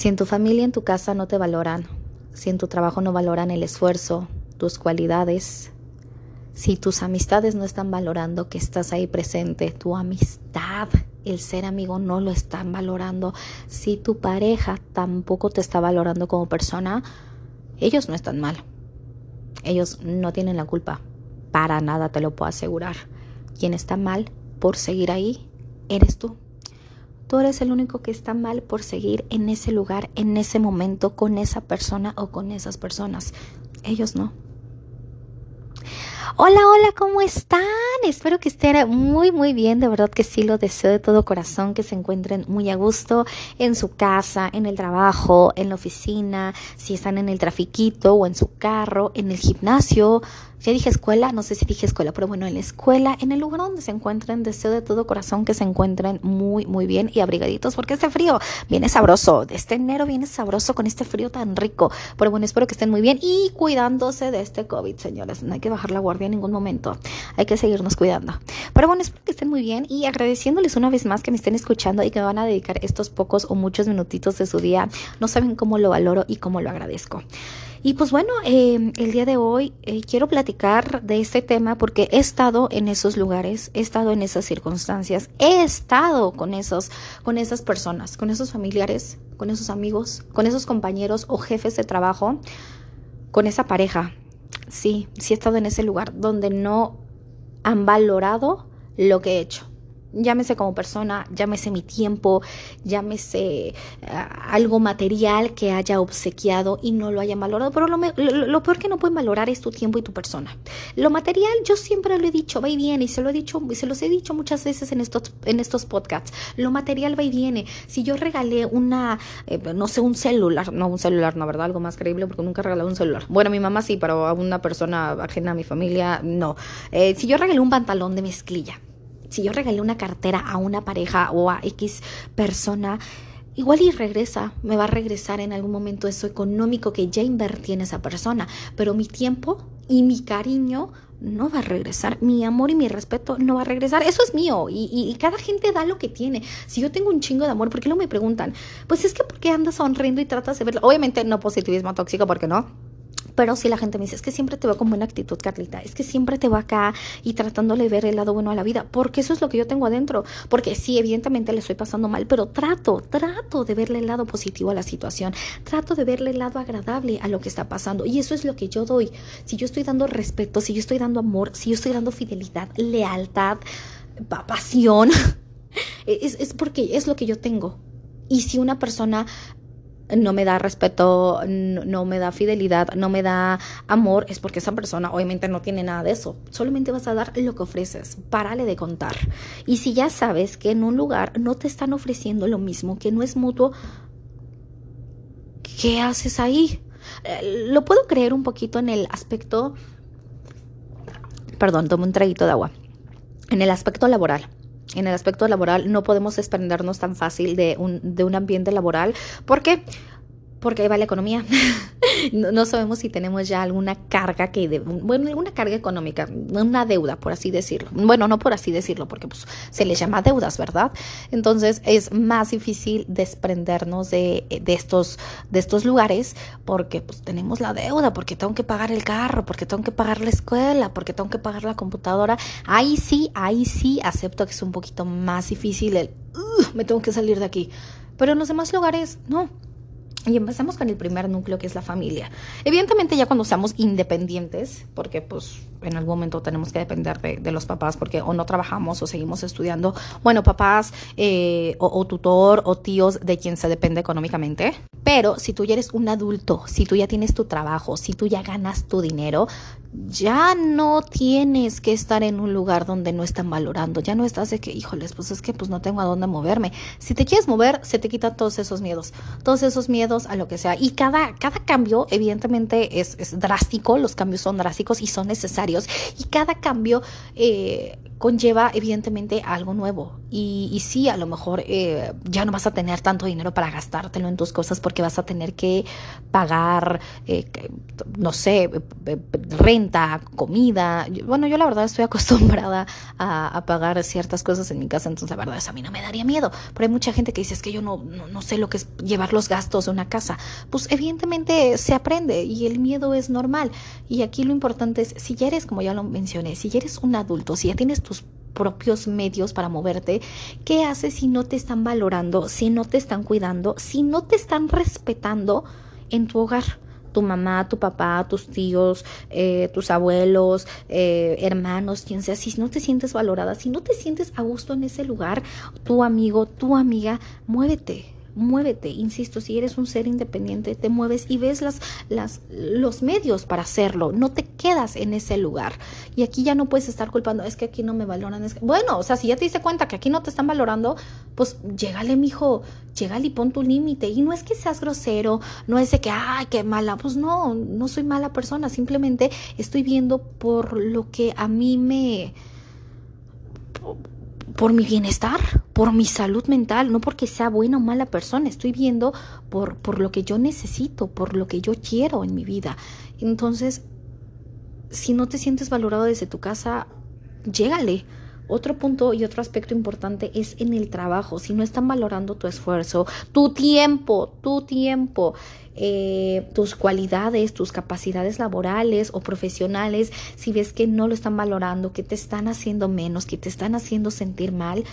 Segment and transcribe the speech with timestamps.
[0.00, 1.84] Si en tu familia, en tu casa no te valoran,
[2.32, 5.72] si en tu trabajo no valoran el esfuerzo, tus cualidades,
[6.54, 10.88] si tus amistades no están valorando que estás ahí presente, tu amistad,
[11.26, 13.34] el ser amigo no lo están valorando,
[13.66, 17.02] si tu pareja tampoco te está valorando como persona,
[17.76, 18.64] ellos no están mal.
[19.64, 21.02] Ellos no tienen la culpa.
[21.52, 22.96] Para nada te lo puedo asegurar.
[23.58, 24.30] Quien está mal
[24.60, 25.46] por seguir ahí,
[25.90, 26.38] eres tú.
[27.30, 31.14] Tú eres el único que está mal por seguir en ese lugar, en ese momento,
[31.14, 33.34] con esa persona o con esas personas.
[33.84, 34.32] Ellos no.
[36.36, 37.60] Hola, hola, ¿cómo están?
[38.04, 39.80] Espero que estén muy, muy bien.
[39.80, 43.26] De verdad que sí, lo deseo de todo corazón, que se encuentren muy a gusto
[43.58, 48.26] en su casa, en el trabajo, en la oficina, si están en el trafiquito o
[48.26, 50.22] en su carro, en el gimnasio,
[50.60, 53.40] ya dije escuela, no sé si dije escuela, pero bueno, en la escuela, en el
[53.40, 57.20] lugar donde se encuentren, deseo de todo corazón que se encuentren muy, muy bien y
[57.20, 59.46] abrigaditos, porque este frío viene sabroso.
[59.48, 61.90] Este enero viene sabroso con este frío tan rico.
[62.18, 65.42] Pero bueno, espero que estén muy bien y cuidándose de este COVID, señores.
[65.42, 66.96] No hay que bajar la guardia en ningún momento.
[67.36, 68.34] Hay que seguirnos cuidando.
[68.72, 71.54] Pero bueno, espero que estén muy bien y agradeciéndoles una vez más que me estén
[71.54, 74.88] escuchando y que van a dedicar estos pocos o muchos minutitos de su día.
[75.20, 77.22] No saben cómo lo valoro y cómo lo agradezco.
[77.82, 82.08] Y pues bueno, eh, el día de hoy eh, quiero platicar de este tema porque
[82.12, 86.90] he estado en esos lugares, he estado en esas circunstancias, he estado con esos,
[87.22, 91.84] con esas personas, con esos familiares, con esos amigos, con esos compañeros o jefes de
[91.84, 92.38] trabajo,
[93.30, 94.12] con esa pareja.
[94.68, 96.98] Sí, sí he estado en ese lugar donde no
[97.62, 99.69] han valorado lo que he hecho
[100.12, 102.42] llámese como persona, llámese mi tiempo,
[102.84, 107.70] llámese eh, algo material que haya obsequiado y no lo haya valorado.
[107.70, 110.56] Pero lo, lo, peor que no pueden valorar es tu tiempo y tu persona.
[110.96, 113.62] Lo material, yo siempre lo he dicho, va y viene, y se lo he dicho,
[113.70, 116.32] y se los he dicho muchas veces en estos, en estos podcasts.
[116.56, 117.66] Lo material va y viene.
[117.86, 121.66] Si yo regalé una, eh, no sé, un celular, no un celular, no, ¿verdad?
[121.66, 123.24] Algo más creíble porque nunca he regalado un celular.
[123.28, 126.56] Bueno, mi mamá sí, pero a una persona ajena a mi familia, no.
[126.92, 128.80] Eh, si yo regalé un pantalón de mezclilla,
[129.30, 132.02] si yo regalé una cartera a una pareja o a X
[132.34, 132.98] persona,
[133.54, 137.72] igual y regresa, me va a regresar en algún momento eso económico que ya invertí
[137.72, 139.58] en esa persona, pero mi tiempo
[139.88, 143.64] y mi cariño no va a regresar, mi amor y mi respeto no va a
[143.64, 146.42] regresar, eso es mío y, cada gente da lo que tiene.
[146.66, 148.54] Si yo tengo un chingo de amor, ¿por qué no me preguntan?
[148.86, 152.46] Pues es que porque andas sonriendo y tratas de verlo, obviamente no positivismo tóxico, porque
[152.46, 152.70] no,
[153.34, 155.80] pero si la gente me dice, es que siempre te veo con buena actitud, Carlita,
[155.80, 158.62] es que siempre te va acá y tratándole de ver el lado bueno a la
[158.62, 160.24] vida, porque eso es lo que yo tengo adentro.
[160.48, 164.70] Porque sí, evidentemente le estoy pasando mal, pero trato, trato de verle el lado positivo
[164.70, 168.06] a la situación, trato de verle el lado agradable a lo que está pasando.
[168.06, 169.10] Y eso es lo que yo doy.
[169.44, 172.68] Si yo estoy dando respeto, si yo estoy dando amor, si yo estoy dando fidelidad,
[172.76, 173.58] lealtad,
[174.46, 175.10] pasión,
[176.06, 177.78] es, es porque es lo que yo tengo.
[178.28, 179.26] Y si una persona
[180.16, 184.72] no me da respeto, no, me da fidelidad, no me da amor, es porque esa
[184.72, 186.36] persona obviamente no tiene nada de eso.
[186.50, 188.18] Solamente vas a dar lo que ofreces.
[188.30, 189.16] Párale de contar.
[189.66, 193.12] Y si ya sabes que en un lugar no te están ofreciendo lo mismo, que
[193.12, 193.72] no es mutuo,
[195.62, 196.82] ¿qué haces ahí?
[197.24, 199.74] Eh, lo puedo creer un poquito en el aspecto,
[201.58, 202.70] perdón, tomo un traguito de agua,
[203.50, 204.48] en el aspecto laboral
[204.94, 209.14] en el aspecto laboral no podemos desprendernos tan fácil de un, de un ambiente laboral
[209.44, 209.84] porque
[210.60, 211.44] porque ahí va la economía.
[212.32, 217.16] no, sabemos si tenemos ya alguna carga que, de, bueno, alguna carga económica, una deuda,
[217.16, 217.88] por así decirlo.
[217.92, 220.92] Bueno, no por así decirlo, porque pues, se les llama deudas, ¿verdad?
[221.30, 225.18] Entonces es más difícil desprendernos de, de, estos,
[225.50, 229.66] de estos lugares porque pues tenemos la deuda, porque tengo que pagar el carro, porque
[229.66, 232.36] tengo que pagar la escuela, porque tengo que pagar la computadora.
[232.66, 236.10] Ahí sí, ahí sí acepto que es un poquito más difícil el,
[236.74, 237.70] me tengo que salir de aquí.
[238.16, 239.48] Pero en los demás lugares, no
[240.26, 242.30] y empezamos con el primer núcleo que es la familia.
[242.64, 247.66] Evidentemente ya cuando seamos independientes, porque pues en algún momento tenemos que depender de, los
[247.66, 253.20] papás porque o no trabajamos o seguimos estudiando, bueno, papás eh, o, tutor o tíos
[253.20, 254.74] de quien se depende económicamente.
[255.02, 258.26] Pero si tú ya eres un adulto, si tú ya tienes tu trabajo, si tú
[258.26, 259.48] ya ganas tu dinero,
[259.92, 264.50] ya no tienes que estar en un lugar donde no están valorando, ya no estás
[264.50, 266.72] de que, híjoles, pues es que pues no tengo a dónde moverme.
[266.98, 269.12] Si te quieres mover, se te quitan todos esos miedos,
[269.42, 270.76] todos esos miedos a lo que sea.
[270.78, 275.69] Y cada, cada cambio, evidentemente, es, es drástico, los cambios son drásticos y son necesarios.
[276.18, 277.02] Y cada cambio...
[277.34, 280.20] Eh, conlleva evidentemente algo nuevo.
[280.32, 284.28] Y, sí, a lo mejor eh, ya no vas a tener tanto dinero para gastártelo
[284.28, 285.84] en tus cosas porque vas a tener que
[286.30, 287.50] pagar, eh,
[288.16, 288.70] no sé,
[289.58, 291.06] renta, comida.
[291.24, 292.86] Bueno, yo la verdad estoy acostumbrada
[293.18, 295.90] a, a, pagar ciertas cosas en mi casa, entonces la verdad es a mí no
[295.90, 296.52] me daría miedo.
[296.74, 298.76] Pero hay mucha gente que dice es que yo no, no, no sé lo que
[298.76, 300.38] es llevar los gastos de una casa.
[300.68, 303.72] Pues evidentemente se aprende y el miedo es normal.
[304.08, 306.98] Y aquí lo importante es, si ya eres, como ya lo mencioné, si ya eres
[306.98, 310.20] un adulto, si ya tienes tus propios medios para moverte,
[310.64, 314.36] ¿qué haces si no te están valorando, si no te están cuidando, si no te
[314.36, 315.64] están respetando
[316.10, 316.64] en tu hogar?
[317.12, 322.70] tu mamá, tu papá, tus tíos, eh, tus abuelos, eh, hermanos, quien sea, si no
[322.70, 325.42] te sientes valorada, si no te sientes a gusto en ese lugar,
[325.82, 327.18] tu amigo, tu amiga,
[327.48, 331.80] muévete, muévete, insisto, si eres un ser independiente, te mueves y ves las,
[332.50, 335.74] los medios para hacerlo, no te quedas en ese lugar.
[336.16, 338.44] Y aquí ya no puedes estar culpando, es que aquí no me valoran.
[338.44, 338.60] Es.
[338.60, 340.96] Bueno, o sea, si ya te diste cuenta que aquí no te están valorando,
[341.34, 342.62] pues llégale, mijo,
[342.94, 344.08] llégale y pon tu límite.
[344.08, 347.54] Y no es que seas grosero, no es de que, ay, qué mala, pues no,
[347.54, 352.34] no soy mala persona, simplemente estoy viendo por lo que a mí me
[354.60, 355.40] por mi bienestar,
[355.72, 359.14] por mi salud mental, no porque sea buena o mala persona, estoy viendo
[359.48, 362.76] por, por lo que yo necesito, por lo que yo quiero en mi vida.
[363.20, 363.80] Entonces,
[364.90, 366.88] si no te sientes valorado desde tu casa,
[367.50, 368.04] llégale.
[368.50, 371.38] Otro punto y otro aspecto importante es en el trabajo.
[371.38, 375.34] Si no están valorando tu esfuerzo, tu tiempo, tu tiempo,
[375.76, 381.92] eh, tus cualidades, tus capacidades laborales o profesionales, si ves que no lo están valorando,
[381.92, 384.84] que te están haciendo menos, que te están haciendo sentir mal,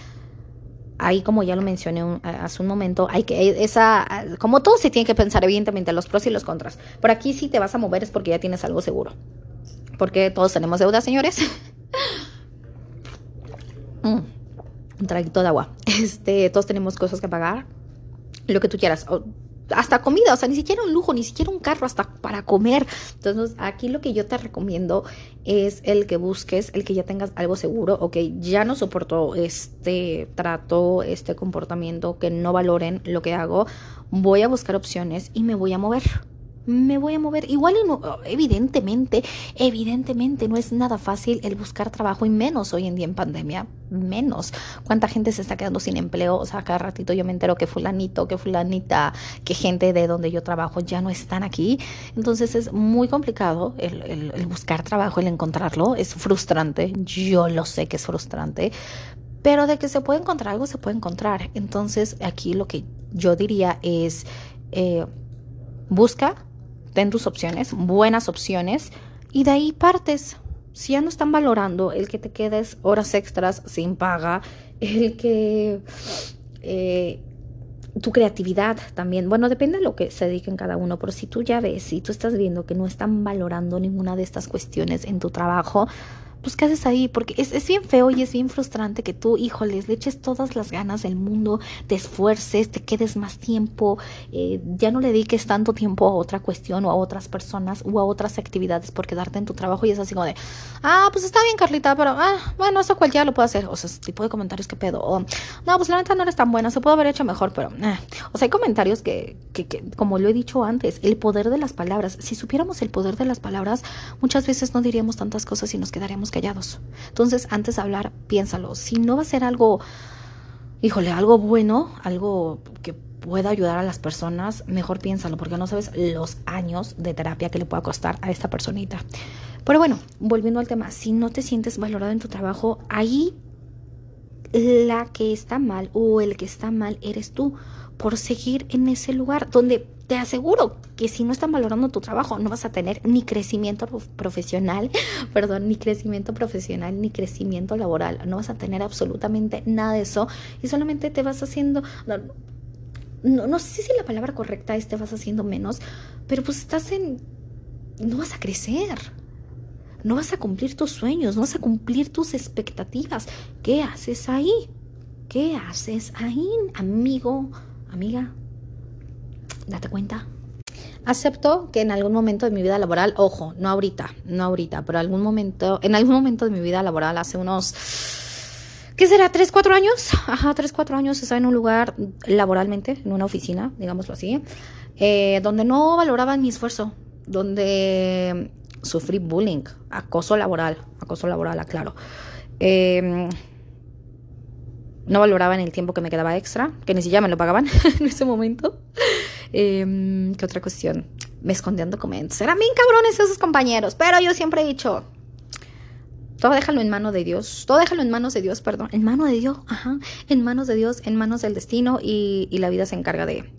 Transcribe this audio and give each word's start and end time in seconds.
ahí 1.00 1.21
como 1.21 1.44
ya 1.44 1.56
lo 1.56 1.62
mencioné 1.62 2.19
hace 2.24 2.62
un 2.62 2.68
momento, 2.68 3.07
hay 3.09 3.24
que 3.24 3.63
esa 3.63 4.07
como 4.39 4.62
todo 4.62 4.77
se 4.77 4.89
tiene 4.89 5.06
que 5.06 5.15
pensar 5.15 5.44
evidentemente 5.44 5.92
los 5.94 6.07
pros 6.07 6.25
y 6.27 6.30
los 6.30 6.44
contras. 6.44 6.77
Por 7.01 7.12
aquí 7.12 7.33
si 7.33 7.48
te 7.48 7.59
vas 7.59 7.75
a 7.75 7.77
mover 7.77 8.04
es 8.04 8.12
porque 8.12 8.31
ya 8.31 8.39
tienes 8.39 8.63
algo 8.63 8.81
seguro. 8.81 9.13
Porque 9.98 10.30
todos 10.30 10.54
tenemos 10.54 10.80
deuda, 10.80 11.01
señores. 11.01 11.39
Mm, 14.04 14.20
un 15.00 15.08
traguito 15.08 15.42
de 15.42 15.48
agua. 15.48 15.70
Este, 15.86 16.50
todos 16.50 16.66
tenemos 16.66 16.96
cosas 16.96 17.22
que 17.22 17.28
pagar. 17.28 17.66
Lo 18.48 18.60
que 18.60 18.70
tú 18.70 18.78
quieras 18.78 19.06
hasta 19.70 20.02
comida, 20.02 20.34
o 20.34 20.38
sea, 20.38 20.48
ni 20.48 20.56
siquiera 20.56 20.84
un 20.84 20.94
lujo, 20.94 21.14
ni 21.14 21.24
siquiera 21.24 21.52
un 21.52 21.60
carro, 21.60 21.86
hasta 21.86 22.04
para 22.04 22.44
comer. 22.46 22.86
Entonces, 23.16 23.56
aquí 23.58 23.90
lo 23.90 24.02
que 24.02 24.14
yo 24.14 24.26
te 24.26 24.38
recomiendo 24.38 25.04
es 25.46 25.82
el 25.84 26.08
que 26.08 26.18
busques, 26.18 26.72
el 26.74 26.84
que 26.84 26.94
ya 26.94 27.04
tengas 27.04 27.32
algo 27.36 27.56
seguro, 27.56 27.98
ok, 28.00 28.18
ya 28.40 28.66
no 28.66 28.76
soporto 28.76 29.36
este 29.36 30.30
trato, 30.36 31.04
este 31.04 31.36
comportamiento, 31.36 32.18
que 32.20 32.30
no 32.30 32.54
valoren 32.54 33.02
lo 33.06 33.22
que 33.22 33.34
hago, 33.34 33.68
voy 34.10 34.42
a 34.42 34.48
buscar 34.48 34.76
opciones 34.76 35.32
y 35.34 35.44
me 35.44 35.56
voy 35.56 35.74
a 35.74 35.78
mover 35.78 36.04
me 36.68 36.98
voy 36.98 37.16
a 37.16 37.19
mover. 37.19 37.50
Igual, 37.50 37.75
evidentemente, 38.25 39.24
evidentemente 39.56 40.48
no 40.48 40.58
es 40.58 40.72
nada 40.72 40.98
fácil 40.98 41.40
el 41.44 41.56
buscar 41.56 41.90
trabajo 41.90 42.25
y 42.25 42.30
menos 42.30 42.74
hoy 42.74 42.86
en 42.86 42.96
día 42.96 43.06
en 43.06 43.16
pandemia, 43.16 43.68
menos. 43.90 44.54
¿Cuánta 44.84 45.08
gente 45.08 45.31
se 45.31 45.42
está 45.42 45.56
quedando 45.56 45.80
sin 45.80 45.96
empleo? 45.96 46.36
O 46.38 46.46
sea, 46.46 46.64
cada 46.64 46.80
ratito 46.80 47.14
yo 47.14 47.24
me 47.24 47.31
entero 47.31 47.56
que 47.56 47.68
fulanito, 47.68 48.28
que 48.28 48.38
fulanita, 48.38 49.14
que 49.46 49.54
gente 49.54 49.94
de 49.94 50.08
donde 50.08 50.30
yo 50.30 50.44
trabajo 50.44 50.81
ya 50.81 51.02
no 51.02 51.10
están 51.10 51.44
aquí. 51.44 51.80
Entonces 52.18 52.54
es 52.54 52.74
muy 52.74 53.08
complicado 53.08 53.74
el, 53.78 54.31
el 54.36 54.46
buscar 54.46 54.84
trabajo, 54.84 55.22
el 55.22 55.28
encontrarlo. 55.28 55.96
Es 55.96 56.14
frustrante. 56.16 56.94
Yo 56.98 57.48
lo 57.48 57.64
sé 57.64 57.88
que 57.88 57.96
es 57.96 58.06
frustrante. 58.06 58.74
Pero 59.42 59.68
de 59.68 59.80
que 59.80 59.88
se 59.88 60.02
puede 60.02 60.19
encontrar 60.19 60.54
algo, 60.54 60.68
se 60.68 60.78
puede 60.78 60.98
encontrar. 60.98 61.50
Entonces 61.54 62.18
aquí 62.22 62.54
lo 62.54 62.68
que 62.68 62.84
yo 63.14 63.38
diría 63.38 63.80
es... 63.81 64.25
Eh, 64.74 65.06
busca 65.90 66.36
ten 66.98 67.12
tus 67.12 67.28
opciones, 67.28 67.74
buenas 67.74 68.28
opciones, 68.28 68.92
y 69.32 69.44
de 69.44 69.52
ahí 69.52 69.72
partes. 69.72 70.38
Si 70.74 70.94
ya 70.94 71.02
no 71.02 71.10
están 71.10 71.32
valorando 71.32 71.92
el 71.92 72.08
que 72.08 72.18
te 72.18 72.32
quedes 72.32 72.80
horas 72.82 73.14
extras 73.14 73.62
sin 73.68 73.96
paga, 73.96 74.42
el 74.80 75.16
que 75.16 75.80
eh, 76.64 77.20
tu 78.02 78.12
creatividad 78.12 78.78
también, 78.96 79.30
bueno, 79.30 79.48
depende 79.48 79.78
de 79.78 79.84
lo 79.84 79.96
que 79.96 80.10
se 80.10 80.26
dediquen 80.26 80.58
cada 80.58 80.76
uno, 80.76 80.98
pero 80.98 81.12
si 81.12 81.28
tú 81.28 81.44
ya 81.44 81.60
ves, 81.60 81.84
si 81.84 82.02
tú 82.02 82.12
estás 82.12 82.36
viendo 82.36 82.66
que 82.66 82.74
no 82.74 82.88
están 82.88 83.24
valorando 83.24 83.80
ninguna 83.80 84.16
de 84.16 84.24
estas 84.24 84.48
cuestiones 84.48 85.06
en 85.06 85.20
tu 85.20 85.30
trabajo, 85.30 85.88
pues 86.48 86.56
¿qué 86.56 86.64
haces 86.64 86.86
ahí? 86.86 87.10
Porque 87.10 87.34
es, 87.36 87.52
es, 87.52 87.68
bien 87.68 87.84
feo 87.84 88.10
y 88.10 88.22
es 88.22 88.32
bien 88.32 88.48
frustrante 88.48 89.04
que 89.04 89.14
tú, 89.14 89.36
híjoles, 89.36 89.90
le 89.90 89.96
eches 89.96 90.22
todas 90.22 90.56
las 90.56 90.72
ganas 90.72 91.02
del 91.02 91.18
mundo, 91.18 91.60
te 91.88 91.96
esfuerces, 91.96 92.72
te 92.72 92.82
quedes 92.82 93.18
más 93.18 93.38
tiempo, 93.38 93.98
eh, 94.32 94.62
ya 94.78 94.90
no 94.90 95.02
le 95.02 95.10
dediques 95.10 95.46
tanto 95.46 95.74
tiempo 95.74 96.08
a 96.08 96.14
otra 96.14 96.40
cuestión 96.40 96.86
o 96.86 96.90
a 96.90 96.96
otras 96.96 97.28
personas 97.28 97.84
o 97.86 98.00
a 98.00 98.06
otras 98.06 98.38
actividades 98.38 98.92
por 98.92 99.08
quedarte 99.08 99.40
en 99.40 99.46
tu 99.46 99.56
trabajo 99.56 99.86
y 99.86 99.92
es 99.92 100.00
así 100.00 100.14
como 100.14 100.24
de, 100.24 100.36
ah, 100.84 101.10
pues 101.12 101.26
está 101.26 101.44
bien 101.44 101.58
Carlita, 101.58 101.94
pero, 101.98 102.12
ah, 102.12 102.38
bueno, 102.58 102.80
eso 102.80 102.96
cualquiera 102.96 103.26
lo 103.26 103.34
puede 103.34 103.48
hacer, 103.48 103.66
o 103.66 103.76
sea, 103.76 103.90
ese 103.90 104.00
tipo 104.00 104.24
de 104.24 104.30
comentarios 104.30 104.70
que 104.70 104.78
pedo, 104.78 105.02
o, 105.02 105.20
no, 105.20 105.78
pues 105.78 105.90
la 105.90 105.98
neta 105.98 106.16
no 106.16 106.24
eres 106.24 106.38
tan 106.38 106.50
buena, 106.50 106.72
se 106.72 106.80
puede 106.80 106.94
haber 106.94 107.08
hecho 107.08 107.26
mejor, 107.26 107.52
pero, 107.52 107.72
eh. 107.72 108.00
o 108.32 108.38
sea, 108.38 108.46
hay 108.46 108.50
comentarios 108.50 109.02
que, 109.02 109.36
que, 109.52 109.68
que, 109.68 109.84
como 109.98 110.18
lo 110.18 110.30
he 110.30 110.34
dicho 110.34 110.64
antes, 110.64 111.02
el 111.04 111.18
poder 111.18 111.50
de 111.50 111.58
las 111.58 111.74
palabras, 111.74 112.18
si 112.22 112.36
supiéramos 112.36 112.82
el 112.82 112.90
poder 112.90 113.18
de 113.18 113.26
las 113.26 113.42
palabras, 113.42 113.84
muchas 114.22 114.48
veces 114.48 114.74
no 114.74 114.82
diríamos 114.82 115.18
tantas 115.18 115.46
cosas 115.46 115.74
y 115.74 115.78
nos 115.78 115.92
quedaríamos 115.92 116.32
Entonces, 117.07 117.48
antes 117.51 117.75
de 117.75 117.81
hablar, 117.81 118.12
piénsalo. 118.28 118.75
Si 118.75 118.95
no 118.95 119.16
va 119.16 119.22
a 119.22 119.25
ser 119.25 119.44
algo, 119.44 119.80
híjole, 120.81 121.12
algo 121.12 121.38
bueno, 121.38 121.92
algo 122.04 122.60
que 122.81 122.94
pueda 122.94 123.50
ayudar 123.50 123.78
a 123.78 123.84
las 123.84 124.00
personas, 124.00 124.63
mejor 124.68 125.00
piénsalo, 125.00 125.38
porque 125.38 125.57
no 125.57 125.68
sabes 125.68 125.92
los 125.95 126.38
años 126.45 126.95
de 126.97 127.14
terapia 127.14 127.50
que 127.50 127.59
le 127.59 127.66
pueda 127.66 127.83
costar 127.83 128.18
a 128.21 128.31
esta 128.31 128.50
personita. 128.50 129.00
Pero 129.64 129.80
bueno, 129.80 130.00
volviendo 130.19 130.59
al 130.59 130.68
tema, 130.68 130.92
si 130.92 131.12
no 131.12 131.30
te 131.30 131.42
sientes 131.42 131.78
valorado 131.78 132.12
en 132.12 132.19
tu 132.19 132.30
trabajo, 132.30 132.80
ahí 132.88 133.35
la 134.57 135.06
que 135.06 135.33
está 135.33 135.59
mal 135.59 135.90
o 135.94 136.21
el 136.21 136.37
que 136.37 136.45
está 136.45 136.71
mal 136.71 136.97
eres 137.02 137.31
tú 137.31 137.54
por 137.97 138.18
seguir 138.18 138.66
en 138.69 138.87
ese 138.87 139.14
lugar 139.14 139.49
donde 139.49 139.87
te 140.07 140.16
aseguro 140.16 140.78
que 140.95 141.09
si 141.09 141.23
no 141.23 141.33
están 141.33 141.52
valorando 141.52 141.90
tu 141.90 141.99
trabajo, 141.99 142.40
no 142.40 142.49
vas 142.49 142.64
a 142.64 142.71
tener 142.71 143.02
ni 143.06 143.23
crecimiento 143.23 143.87
profesional, 144.16 144.90
perdón, 145.33 145.68
ni 145.68 145.76
crecimiento 145.76 146.33
profesional, 146.33 146.99
ni 146.99 147.09
crecimiento 147.09 147.76
laboral. 147.76 148.21
No 148.26 148.37
vas 148.37 148.49
a 148.49 148.56
tener 148.56 148.81
absolutamente 148.81 149.64
nada 149.66 149.94
de 149.94 150.02
eso 150.02 150.28
y 150.64 150.68
solamente 150.68 151.09
te 151.09 151.23
vas 151.23 151.44
haciendo... 151.44 151.83
No, 153.23 153.47
no, 153.47 153.59
sé 153.59 153.81
si 153.81 153.92
la 153.97 154.06
palabra 154.06 154.33
correcta 154.33 154.76
es 154.76 154.87
te 154.87 154.95
vas 154.95 155.11
haciendo 155.11 155.44
menos, 155.44 155.81
pero 156.28 156.44
pues 156.44 156.59
estás 156.59 156.92
en... 156.92 157.19
No 157.99 158.18
vas 158.18 158.33
a 158.33 158.40
crecer. 158.40 158.97
No 160.07 160.16
vas 160.16 160.31
a 160.31 160.37
cumplir 160.37 160.78
tus 160.78 160.92
sueños, 160.92 161.35
no 161.35 161.42
vas 161.42 161.56
a 161.56 161.59
cumplir 161.59 162.14
tus 162.14 162.33
expectativas. 162.33 163.28
¿Qué 163.61 163.83
haces 163.83 164.30
ahí? 164.30 164.69
¿Qué 165.28 165.57
haces 165.57 166.14
ahí, 166.16 166.47
amigo, 166.76 167.49
amiga? 167.92 168.31
date 169.68 169.90
cuenta. 169.90 170.26
Acepto 171.04 171.71
que 171.73 171.81
en 171.81 171.92
algún 171.92 172.14
momento 172.14 172.45
de 172.45 172.54
mi 172.54 172.61
vida 172.61 172.80
laboral, 172.80 173.16
ojo, 173.18 173.54
no 173.59 173.68
ahorita, 173.68 174.11
no 174.23 174.45
ahorita, 174.45 174.85
pero 174.85 174.97
algún 174.97 175.21
momento, 175.21 175.81
en 175.83 175.94
algún 175.94 176.16
momento 176.16 176.45
de 176.45 176.52
mi 176.52 176.61
vida 176.61 176.81
laboral, 176.83 177.18
hace 177.18 177.37
unos, 177.37 177.76
¿qué 178.95 179.07
será? 179.07 179.30
¿Tres, 179.33 179.52
cuatro 179.52 179.76
años? 179.76 180.11
Ajá, 180.28 180.54
tres, 180.54 180.71
cuatro 180.71 180.95
años 180.95 181.21
estaba 181.21 181.37
en 181.37 181.47
un 181.47 181.54
lugar 181.54 181.95
laboralmente, 182.26 183.02
en 183.04 183.11
una 183.11 183.26
oficina, 183.26 183.73
digámoslo 183.78 184.14
así, 184.14 184.42
eh, 184.95 185.42
donde 185.44 185.66
no 185.66 185.97
valoraban 185.97 186.42
mi 186.42 186.47
esfuerzo, 186.47 186.94
donde 187.26 188.52
sufrí 188.88 189.20
bullying, 189.20 189.64
acoso 189.90 190.36
laboral, 190.38 190.78
acoso 191.00 191.28
laboral, 191.28 191.60
aclaro. 191.60 191.96
Em, 192.60 193.30
no 195.06 195.20
valoraban 195.20 195.60
el 195.60 195.72
tiempo 195.72 195.94
que 195.94 196.02
me 196.02 196.10
quedaba 196.10 196.36
extra, 196.36 196.72
que 196.86 196.94
ni 196.94 197.02
siquiera 197.02 197.22
me 197.22 197.30
lo 197.30 197.38
pagaban 197.38 197.68
en 198.00 198.06
ese 198.06 198.26
momento. 198.26 198.80
Eh, 199.54 200.34
¿Qué 200.38 200.46
otra 200.46 200.62
cuestión? 200.62 201.06
Me 201.42 201.54
escondían 201.54 201.90
documentos. 201.92 202.42
Eran 202.42 202.58
bien 202.58 202.72
cabrones 202.76 203.20
esos 203.20 203.38
compañeros, 203.38 203.96
pero 203.96 204.20
yo 204.20 204.34
siempre 204.34 204.62
he 204.64 204.66
dicho, 204.66 205.06
todo 206.40 206.54
déjalo 206.54 206.82
en 206.82 206.90
manos 206.90 207.14
de 207.14 207.24
Dios, 207.24 207.66
todo 207.68 207.78
déjalo 207.78 208.02
en 208.02 208.10
manos 208.10 208.34
de 208.34 208.42
Dios, 208.42 208.62
perdón, 208.62 208.90
en 208.92 209.04
manos 209.04 209.30
de 209.30 209.40
Dios, 209.40 209.60
ajá, 209.68 210.00
en 210.28 210.44
manos 210.44 210.68
de 210.68 210.76
Dios, 210.76 211.02
en 211.06 211.16
manos 211.16 211.42
del 211.42 211.54
destino 211.54 212.00
y 212.02 212.50
la 212.52 212.70
vida 212.70 212.86
se 212.86 212.96
encarga 212.96 213.26
de, 213.26 213.50